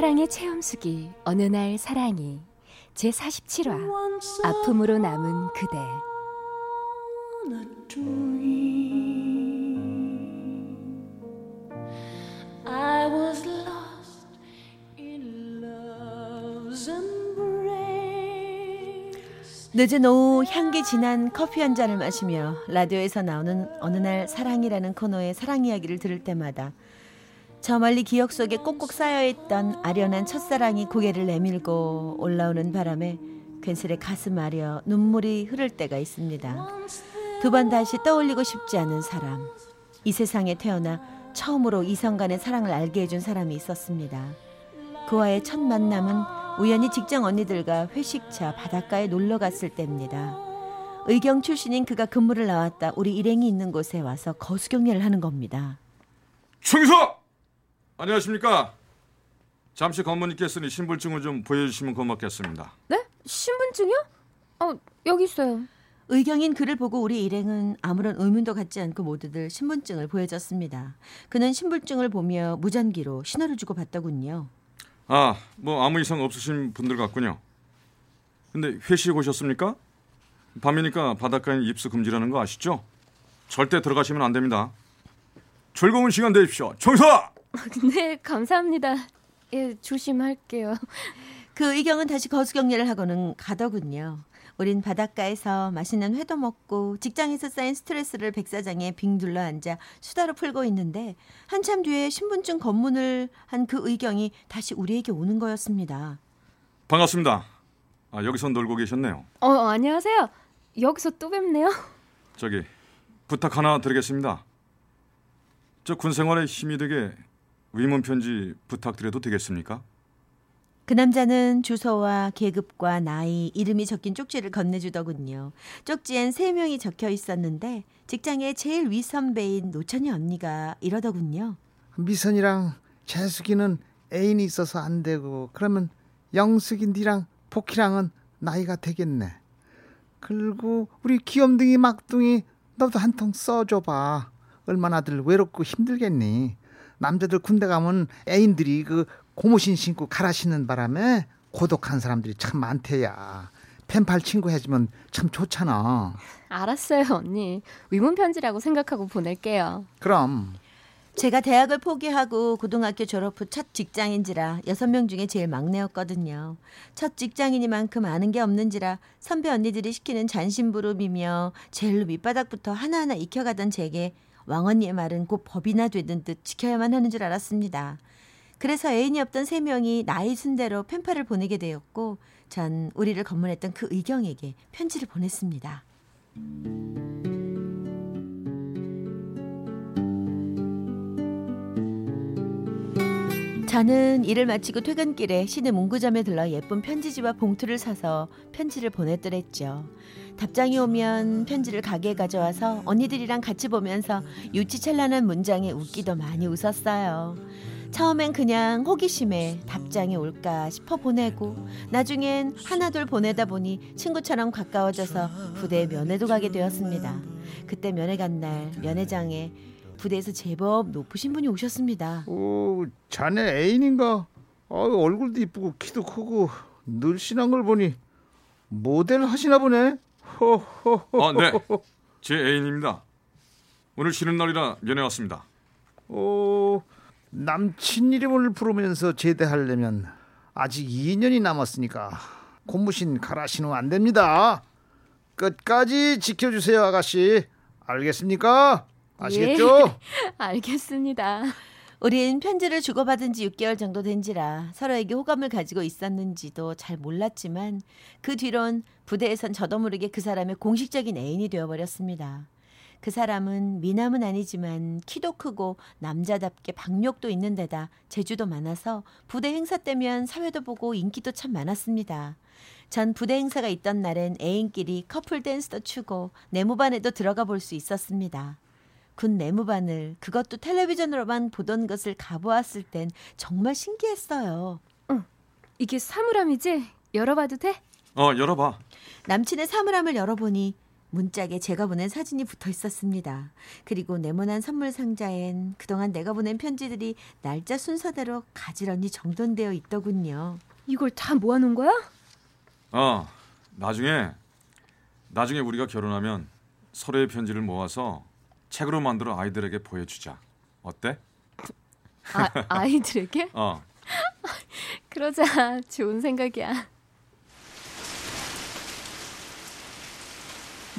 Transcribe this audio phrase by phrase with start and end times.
[0.00, 2.40] 사랑의 체험수기 어느 날 사랑이
[2.94, 3.70] 제 47화
[4.42, 5.76] 아픔으로 남은 그대
[12.64, 14.26] I was lost
[14.98, 18.40] in love's embrace.
[19.74, 25.66] 늦은 오후 향기 진한 커피 한 잔을 마시며 라디오에서 나오는 어느 날 사랑이라는 코너의 사랑
[25.66, 26.72] 이야기를 들을 때마다
[27.60, 33.18] 저 멀리 기억 속에 꼭꼭 쌓여있던 아련한 첫사랑이 고개를 내밀고 올라오는 바람에
[33.62, 36.68] 괜스레 가슴 아려 눈물이 흐를 때가 있습니다.
[37.42, 39.46] 두 번 다시 떠올리고 싶지 않은 사람.
[40.04, 41.00] 이 세상에 태어나
[41.34, 44.24] 처음으로 이성 간의 사랑을 알게 해준 사람이 있었습니다.
[45.08, 46.14] 그와의 첫 만남은
[46.58, 50.38] 우연히 직장 언니들과 회식차 바닷가에 놀러 갔을 때입니다.
[51.06, 55.78] 의경 출신인 그가 근무를 나왔다 우리 일행이 있는 곳에 와서 거수경례를 하는 겁니다.
[56.60, 57.19] 충서!
[58.00, 58.72] 안녕하십니까?
[59.74, 62.72] 잠시 검문님께 쓰니 신분증을 좀 보여주시면 고맙겠습니다.
[62.88, 63.04] 네?
[63.26, 64.04] 신분증이요?
[64.60, 64.72] 어
[65.04, 65.60] 여기 있어요
[66.08, 70.96] 의경인 그를 보고 우리 일행은 아무런 의문도 갖지 않고 모두들 신분증을 보여줬습니다.
[71.28, 74.48] 그는 신분증을 보며 무전기로 신호를 주고 받더군요.
[75.06, 77.38] 아, 뭐 아무 이상 없으신 분들 같군요.
[78.52, 79.74] 근데 회식 오셨습니까?
[80.62, 82.82] 밤이니까 바닷가에 입수 금지라는 거 아시죠?
[83.48, 84.70] 절대 들어가시면 안 됩니다.
[85.74, 86.74] 즐거운 시간 되십시오.
[86.78, 87.39] 충서!
[87.94, 88.96] 네 감사합니다
[89.52, 90.74] 예 조심할게요
[91.54, 94.20] 그 의경은 다시 거수경례를 하고는 가더군요.
[94.56, 101.16] 우린 바닷가에서 맛있는 회도 먹고 직장에서 쌓인 스트레스를 백사장에 빙 둘러 앉아 수다로 풀고 있는데
[101.48, 106.18] 한참 뒤에 신분증 검문을 한 그 의경이 다시 우리에게 오는 거였습니다.
[106.88, 107.44] 반갑습니다.
[108.12, 109.24] 아, 여기서 놀고 계셨네요.
[109.40, 110.28] 어 안녕하세요
[110.80, 111.70] 여기서 또 뵙네요
[112.36, 112.62] 저기
[113.28, 114.44] 부탁 하나 드리겠습니다.
[115.84, 117.12] 저 군 생활에 힘이 되게
[117.72, 119.82] 위문 편지 부탁드려도 되겠습니까?
[120.86, 125.52] 그 남자는 주소와 계급과 나이, 이름이 적힌 쪽지를 건네주더군요.
[125.84, 131.54] 쪽지엔 세 명이 적혀 있었는데 직장의 제일 윗선배인 노천이 언니가 이러더군요.
[131.96, 132.74] 미선이랑
[133.06, 133.78] 재숙이는
[134.12, 135.90] 애인이 있어서 안 되고 그러면
[136.34, 138.10] 영숙이 니랑 복희랑은
[138.40, 139.32] 나이가 되겠네.
[140.18, 142.42] 그리고 우리 귀염둥이 막둥이
[142.76, 144.30] 너도 한 통 써줘봐.
[144.66, 146.56] 얼마나들 외롭고 힘들겠니.
[147.04, 153.50] 남자들 군대 가면 애인들이 그 고무신 신고 갈아 신는 바람에 고독한 사람들이 참 많대야.
[153.88, 156.14] 펜팔 친구 해주면 참 좋잖아.
[156.48, 160.52] 알았어요 언니 위문 편지라고 생각하고 보낼게요 그럼
[161.16, 166.56] 제가 대학을 포기하고 고등학교 졸업 후 첫 직장인지라 여섯 명 중에 제일 막내였거든요.
[166.94, 174.14] 첫 직장이니만큼 아는 게 없는지라 선배 언니들이 시키는 잔심부름이며 제일로 밑바닥부터 하나하나 익혀가던 제게
[174.50, 177.98] 왕언니의 말은 곧 법이나 되는 듯 지켜야만 하는 줄 알았습니다.
[178.58, 182.18] 그래서 애인이 없던 세 명이 나이 순대로 펜팔을 보내게 되었고
[182.48, 185.84] 전 우리를 검문했던 그 의경에게 편지를 보냈습니다.
[193.70, 199.84] 저는 일을 마치고 퇴근길에 시내 문구점에 들러 예쁜 편지지와 봉투를 사서 편지를 보냈더랬죠.
[200.36, 204.22] 답장이 오면 편지를 가게에 가져와서 언니들이랑 같이 보면서
[204.52, 207.36] 유치찬란한 문장에 웃기도 많이 웃었어요.
[207.92, 211.54] 처음엔 그냥 호기심에 답장이 올까 싶어 보내고
[211.90, 217.20] 나중엔 하나둘 보내다 보니 친구처럼 가까워져서 부대에 면회도 가게 되었습니다.
[217.68, 219.52] 그때 면회 간 날 면회장에
[220.00, 222.24] 부대에서 제법 높으신 분이 오셨습니다.
[222.26, 224.26] 오 자네 애인인가?
[224.68, 226.48] 어, 얼굴도 이쁘고 키도 크고
[226.86, 227.94] 늘씬한 걸 보니
[228.68, 229.96] 모델 하시나 보네.
[230.40, 231.22] 호호호.
[231.22, 231.52] 아, 네.
[232.20, 233.02] 제 애인입니다.
[233.96, 235.44] 오늘 쉬는 날이라 면회 왔습니다.
[236.08, 236.82] 오
[237.30, 240.06] 남친 이름을 부르면서 제대하려면
[240.54, 242.10] 아직 2년이 남았으니까
[242.66, 244.62] 고무신 갈아 신으면 안 됩니다.
[245.34, 247.44] 끝까지 지켜주세요, 아가씨.
[247.86, 248.86] 알겠습니까?
[249.20, 249.96] 아시겠죠?
[250.38, 251.42] 알겠습니다
[252.00, 257.82] 우린 편지를 주고받은 지 6개월 정도 된지라 서로에게 호감을 가지고 있었는지도 잘 몰랐지만
[258.22, 262.48] 그 뒤론 부대에선 저도 모르게 그 사람의 공식적인 애인이 되어버렸습니다.
[263.00, 270.24] 그 사람은 미남은 아니지만 키도 크고 남자답게 박력도 있는 데다 재주도 많아서 부대 행사 때면
[270.26, 272.36] 사회도 보고 인기도 참 많았습니다.
[272.88, 278.58] 전 부대 행사가 있던 날엔 애인끼리 커플 댄스도 추고 내무반에도 들어가 볼 수 있었습니다.
[279.20, 284.80] 군 내무반을 그것도 텔레비전으로만 보던 것을 가보았을 땐 정말 신기했어요.
[285.78, 286.86] 이게 사물함이지?
[287.12, 287.82] 열어봐도 돼?
[288.14, 288.78] 어, 열어봐.
[289.26, 290.74] 남친의 사물함을 열어보니
[291.10, 293.52] 문짝에 제가 보낸 사진이 붙어 있었습니다.
[293.84, 300.58] 그리고 네모난 선물 상자엔 그동안 내가 보낸 편지들이 날짜 순서대로 가지런히 정돈되어 있더군요.
[300.86, 301.90] 이걸 다 모아놓은 거야?
[302.92, 303.28] 어,
[303.76, 304.30] 나중에
[305.28, 306.48] 나중에 우리가 결혼하면
[306.92, 308.29] 서로의 편지를 모아서
[308.70, 310.40] 책으로 만들어 아이들에게 보여주자.
[310.82, 311.18] 어때?
[312.32, 313.50] 아, 아이들에게?
[313.52, 313.82] 어,
[315.10, 316.88] 그러자 좋은 생각이야.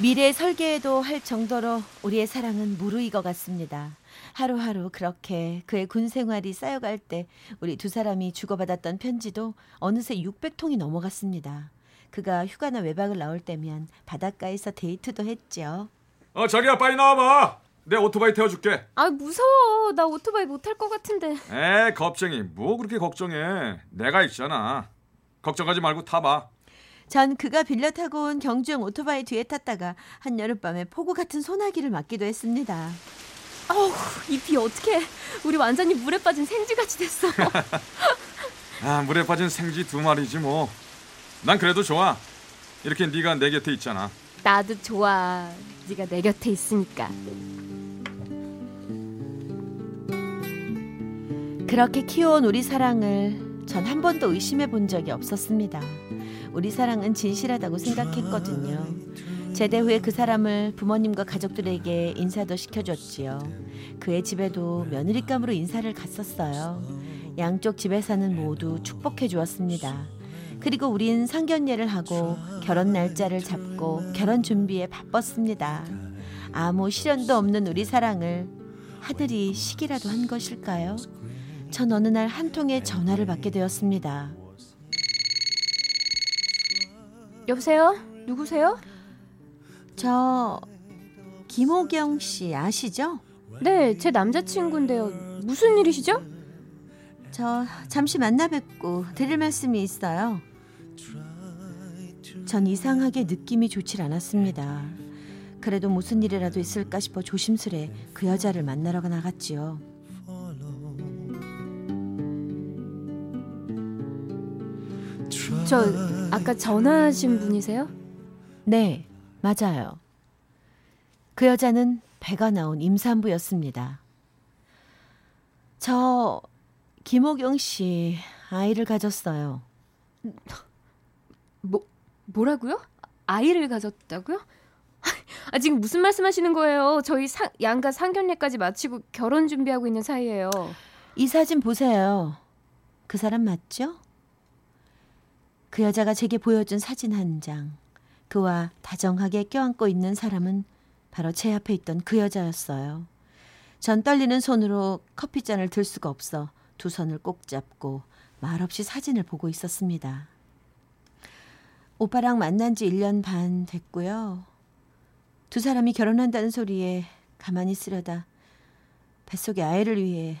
[0.00, 3.96] 미래 설계에도 할 정도로 우리의 사랑은 무르익어 갔습니다.
[4.32, 7.26] 하루하루 그렇게 그의 군 생활이 쌓여갈 때
[7.60, 11.70] 우리 두 사람이 주고받았던 편지도 어느새 600통이 넘어갔습니다.
[12.10, 15.88] 그가 휴가나 외박을 나올 때면 바닷가에서 데이트도 했죠.
[16.34, 17.58] 어 자기야 빨리 나와봐.
[17.84, 18.86] 내 오토바이 태워줄게.
[18.94, 19.92] 아 무서워.
[19.94, 21.36] 나 오토바이 못 탈 것 같은데.
[21.50, 23.78] 에 겁쟁이 뭐 그렇게 걱정해.
[23.90, 24.88] 내가 있잖아.
[25.42, 26.48] 걱정하지 말고 타봐.
[27.08, 32.88] 전 그가 빌려 타고 온 경주용 오토바이 뒤에 탔다가 한여름밤에 폭우 같은 소나기를 맞기도 했습니다.
[33.68, 33.92] 어우
[34.28, 35.02] 이비 어떡해.
[35.44, 37.28] 우리 완전히 물에 빠진 생쥐같이 됐어.
[38.84, 40.70] 아 물에 빠진 생쥐 두 마리지 뭐.
[41.42, 42.16] 난 그래도 좋아.
[42.84, 44.08] 이렇게 네가 내 곁에 있잖아.
[44.42, 45.48] 나도 좋아.
[45.92, 47.10] 네가 내 곁에 있으니까.
[51.66, 55.80] 그렇게 키워온 우리 사랑을 전 한 번도 의심해 본 적이 없었습니다.
[56.52, 58.86] 우리 사랑은 진실하다고 생각했거든요.
[59.54, 63.38] 제대 후에 그 사람을 부모님과 가족들에게 인사도 시켜줬지요.
[64.00, 66.82] 그의 집에도 며느리감으로 인사를 갔었어요.
[67.38, 70.06] 양쪽 집에서는 모두 축복해 주었습니다.
[70.62, 75.84] 그리고 우린 상견례를 하고 결혼 날짜를 잡고 결혼 준비에 바빴습니다.
[76.52, 78.48] 아무 시련도 없는 우리 사랑을
[79.00, 80.94] 하늘이 시기라도 한 것일까요?
[81.72, 84.30] 전 어느 날 한 통의 전화를 받게 되었습니다.
[87.48, 87.96] 여보세요?
[88.26, 88.78] 누구세요?
[89.96, 90.60] 저
[91.48, 93.18] 김호경 씨 아시죠?
[93.62, 95.10] 네, 제 남자친구인데요.
[95.42, 96.22] 무슨 일이시죠?
[97.32, 100.40] 저 잠시 만나 뵙고 드릴 말씀이 있어요.
[102.46, 104.84] 전 이상하게 느낌이 좋질 않았습니다.
[105.60, 109.80] 그래도 무슨 일이라도 있을까 싶어 조심스레 그 여자를 만나러 나갔지요.
[115.66, 115.84] 저
[116.30, 117.88] 아까 전화하신 분이세요?
[118.64, 119.06] 네,
[119.40, 119.98] 맞아요.
[121.34, 124.00] 그 여자는 배가 나온 임산부였습니다.
[125.78, 126.42] 저
[127.04, 128.16] 김호경 씨
[128.50, 129.62] 아이를 가졌어요.
[131.62, 131.86] 뭐
[132.26, 132.80] 뭐라고요?
[133.26, 134.40] 아이를 가졌다고요?
[135.52, 137.00] 아 지금 무슨 말씀 하시는 거예요?
[137.04, 140.50] 저희 상, 양가 상견례까지 마치고 결혼 준비하고 있는 사이예요.
[141.16, 142.36] 이 사진 보세요.
[143.06, 143.96] 그 사람 맞죠?
[145.70, 147.72] 그 여자가 제게 보여준 사진 한 장.
[148.28, 150.64] 그와 다정하게 껴안고 있는 사람은
[151.10, 153.06] 바로 제 앞에 있던 그 여자였어요.
[153.78, 158.02] 전 떨리는 손으로 커피잔을 들 수가 없어 두 손을 꼭 잡고
[158.40, 160.28] 말없이 사진을 보고 있었습니다.
[162.02, 164.44] 오빠랑 만난 지 1년 반 됐고요.
[165.50, 167.04] 두 사람이 결혼한다는 소리에
[167.38, 168.26] 가만히 있으려다
[169.24, 170.40] 뱃속에 아이를 위해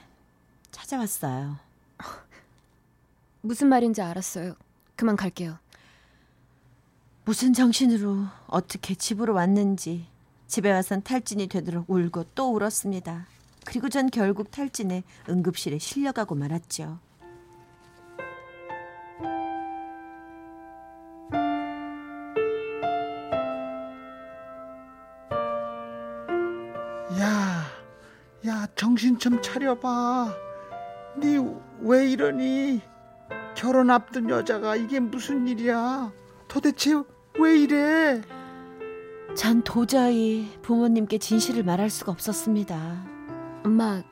[0.72, 1.58] 찾아왔어요.
[3.42, 4.56] 무슨 말인지 알았어요.
[4.96, 5.56] 그만 갈게요.
[7.24, 10.08] 무슨 정신으로 어떻게 집으로 왔는지
[10.48, 13.28] 집에 와선 탈진이 되도록 울고 또 울었습니다.
[13.66, 16.98] 그리고 전 결국 탈진해 응급실에 실려가고 말았죠.
[28.92, 30.34] 정신 좀 차려봐.
[31.16, 31.38] 네
[31.80, 32.82] 왜 이러니?
[33.56, 36.12] 결혼 앞둔 여자가 이게 무슨 일이야?
[36.46, 37.02] 도대체
[37.40, 38.20] 왜 이래?
[39.34, 43.06] 전 도저히 부모님께 진실을 말할 수가 없었습니다.
[43.64, 44.02] 엄마,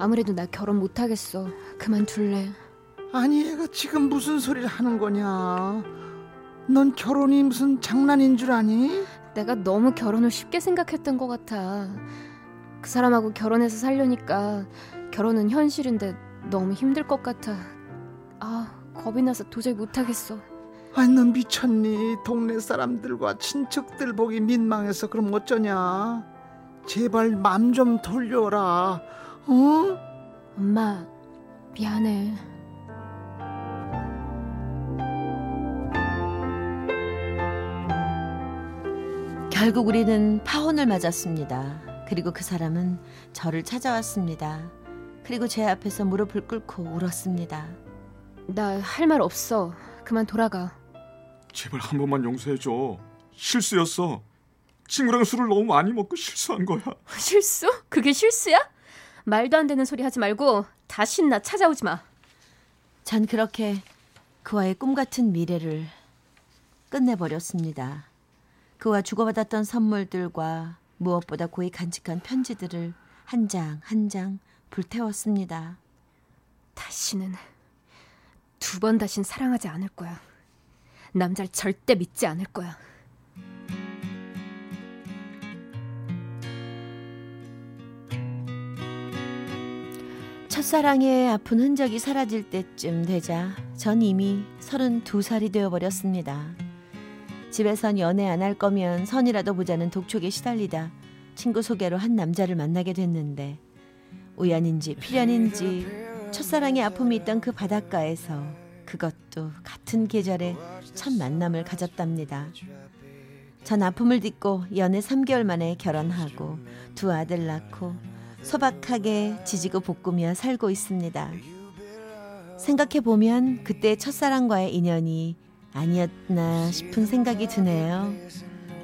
[0.00, 1.46] 아무래도 나 결혼 못 하겠어.
[1.78, 2.50] 그만둘래.
[3.12, 5.84] 아니 얘가 지금 무슨 소리를 하는 거냐?
[6.66, 9.04] 넌 결혼이 무슨 장난인 줄 아니?
[9.34, 11.88] 내가 너무 결혼을 쉽게 생각했던 것 같아.
[12.82, 14.66] 그 사람하고 결혼해서 살려니까
[15.12, 16.16] 결혼은 현실인데
[16.50, 17.54] 너무 힘들 것 같아.
[18.40, 20.36] 아, 겁이 나서 도저히 못 하겠어.
[20.94, 22.16] 아니 너 미쳤니?
[22.24, 26.24] 동네 사람들과 친척들 보기 민망해서 그럼 어쩌냐?
[26.86, 29.00] 제발 맘 좀 돌려라.
[29.46, 29.98] 어?
[30.58, 31.06] 엄마
[31.74, 32.34] 미안해.
[39.50, 41.91] 결국 우리는 파혼을 맞았습니다.
[42.12, 42.98] 그리고 그 사람은
[43.32, 44.70] 저를 찾아왔습니다.
[45.24, 47.66] 그리고 제 앞에서 무릎을 꿇고 울었습니다.
[48.48, 49.72] 나 할 말 없어.
[50.04, 50.76] 그만 돌아가.
[51.54, 52.98] 제발 한 번만 용서해줘.
[53.34, 54.20] 실수였어.
[54.88, 56.82] 친구랑 술을 너무 많이 먹고 실수한 거야.
[57.16, 57.66] 실수?
[57.88, 58.58] 그게 실수야?
[59.24, 62.02] 말도 안 되는 소리 하지 말고 다신 나 찾아오지 마.
[63.04, 63.76] 전 그렇게
[64.42, 65.86] 그와의 꿈 같은 미래를
[66.90, 68.04] 끝내버렸습니다.
[68.76, 72.94] 그와 주고받았던 선물들과 무엇보다 고이 간직한 편지들을
[73.24, 74.38] 한장 한 장
[74.70, 75.76] 불태웠습니다.
[76.74, 77.32] 다시는
[78.58, 80.20] 두 번 다신 사랑하지 않을 거야.
[81.12, 82.76] 남자를 절대 믿지 않을 거야.
[90.48, 96.54] 첫사랑의 아픈 흔적이 사라질 때쯤 되자 전 이미 32살이 되어버렸습니다.
[97.52, 100.90] 집에선 연애 안 할 거면 선이라도 보자는 독촉에 시달리다
[101.34, 103.58] 친구 소개로 한 남자를 만나게 됐는데
[104.36, 105.86] 우연인지 필연인지
[106.30, 108.42] 첫사랑의 아픔이 있던 그 바닷가에서
[108.86, 110.56] 그것도 같은 계절에
[110.94, 112.48] 첫 만남을 가졌답니다.
[113.64, 116.58] 전 아픔을 딛고 연애 3개월 만에 결혼하고
[116.94, 117.94] 두 아들 낳고
[118.42, 121.30] 소박하게 지지고 볶으며 살고 있습니다.
[122.58, 125.36] 생각해 보면 그때 첫사랑과의 인연이
[125.72, 128.12] 아니었나 싶은 생각이 드네요.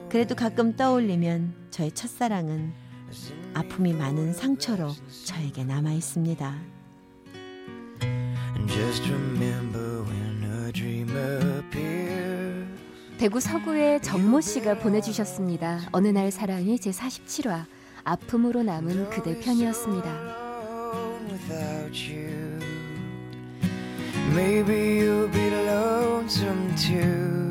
[0.08, 2.72] 그래도 가끔 떠올리면 저의 첫사랑은
[3.54, 4.90] 아픔이 많은 상처로
[5.24, 6.58] 저에게 남아 있습니다.
[8.02, 12.68] And just remember when a dream appears.
[13.18, 15.88] 대구 서구의 정모 씨가 보내주셨습니다.
[15.92, 17.64] 어느 날 사랑이 제 47화
[18.04, 20.48] 아픔으로 남은 그대 편이었습니다.
[26.28, 27.47] comes from two.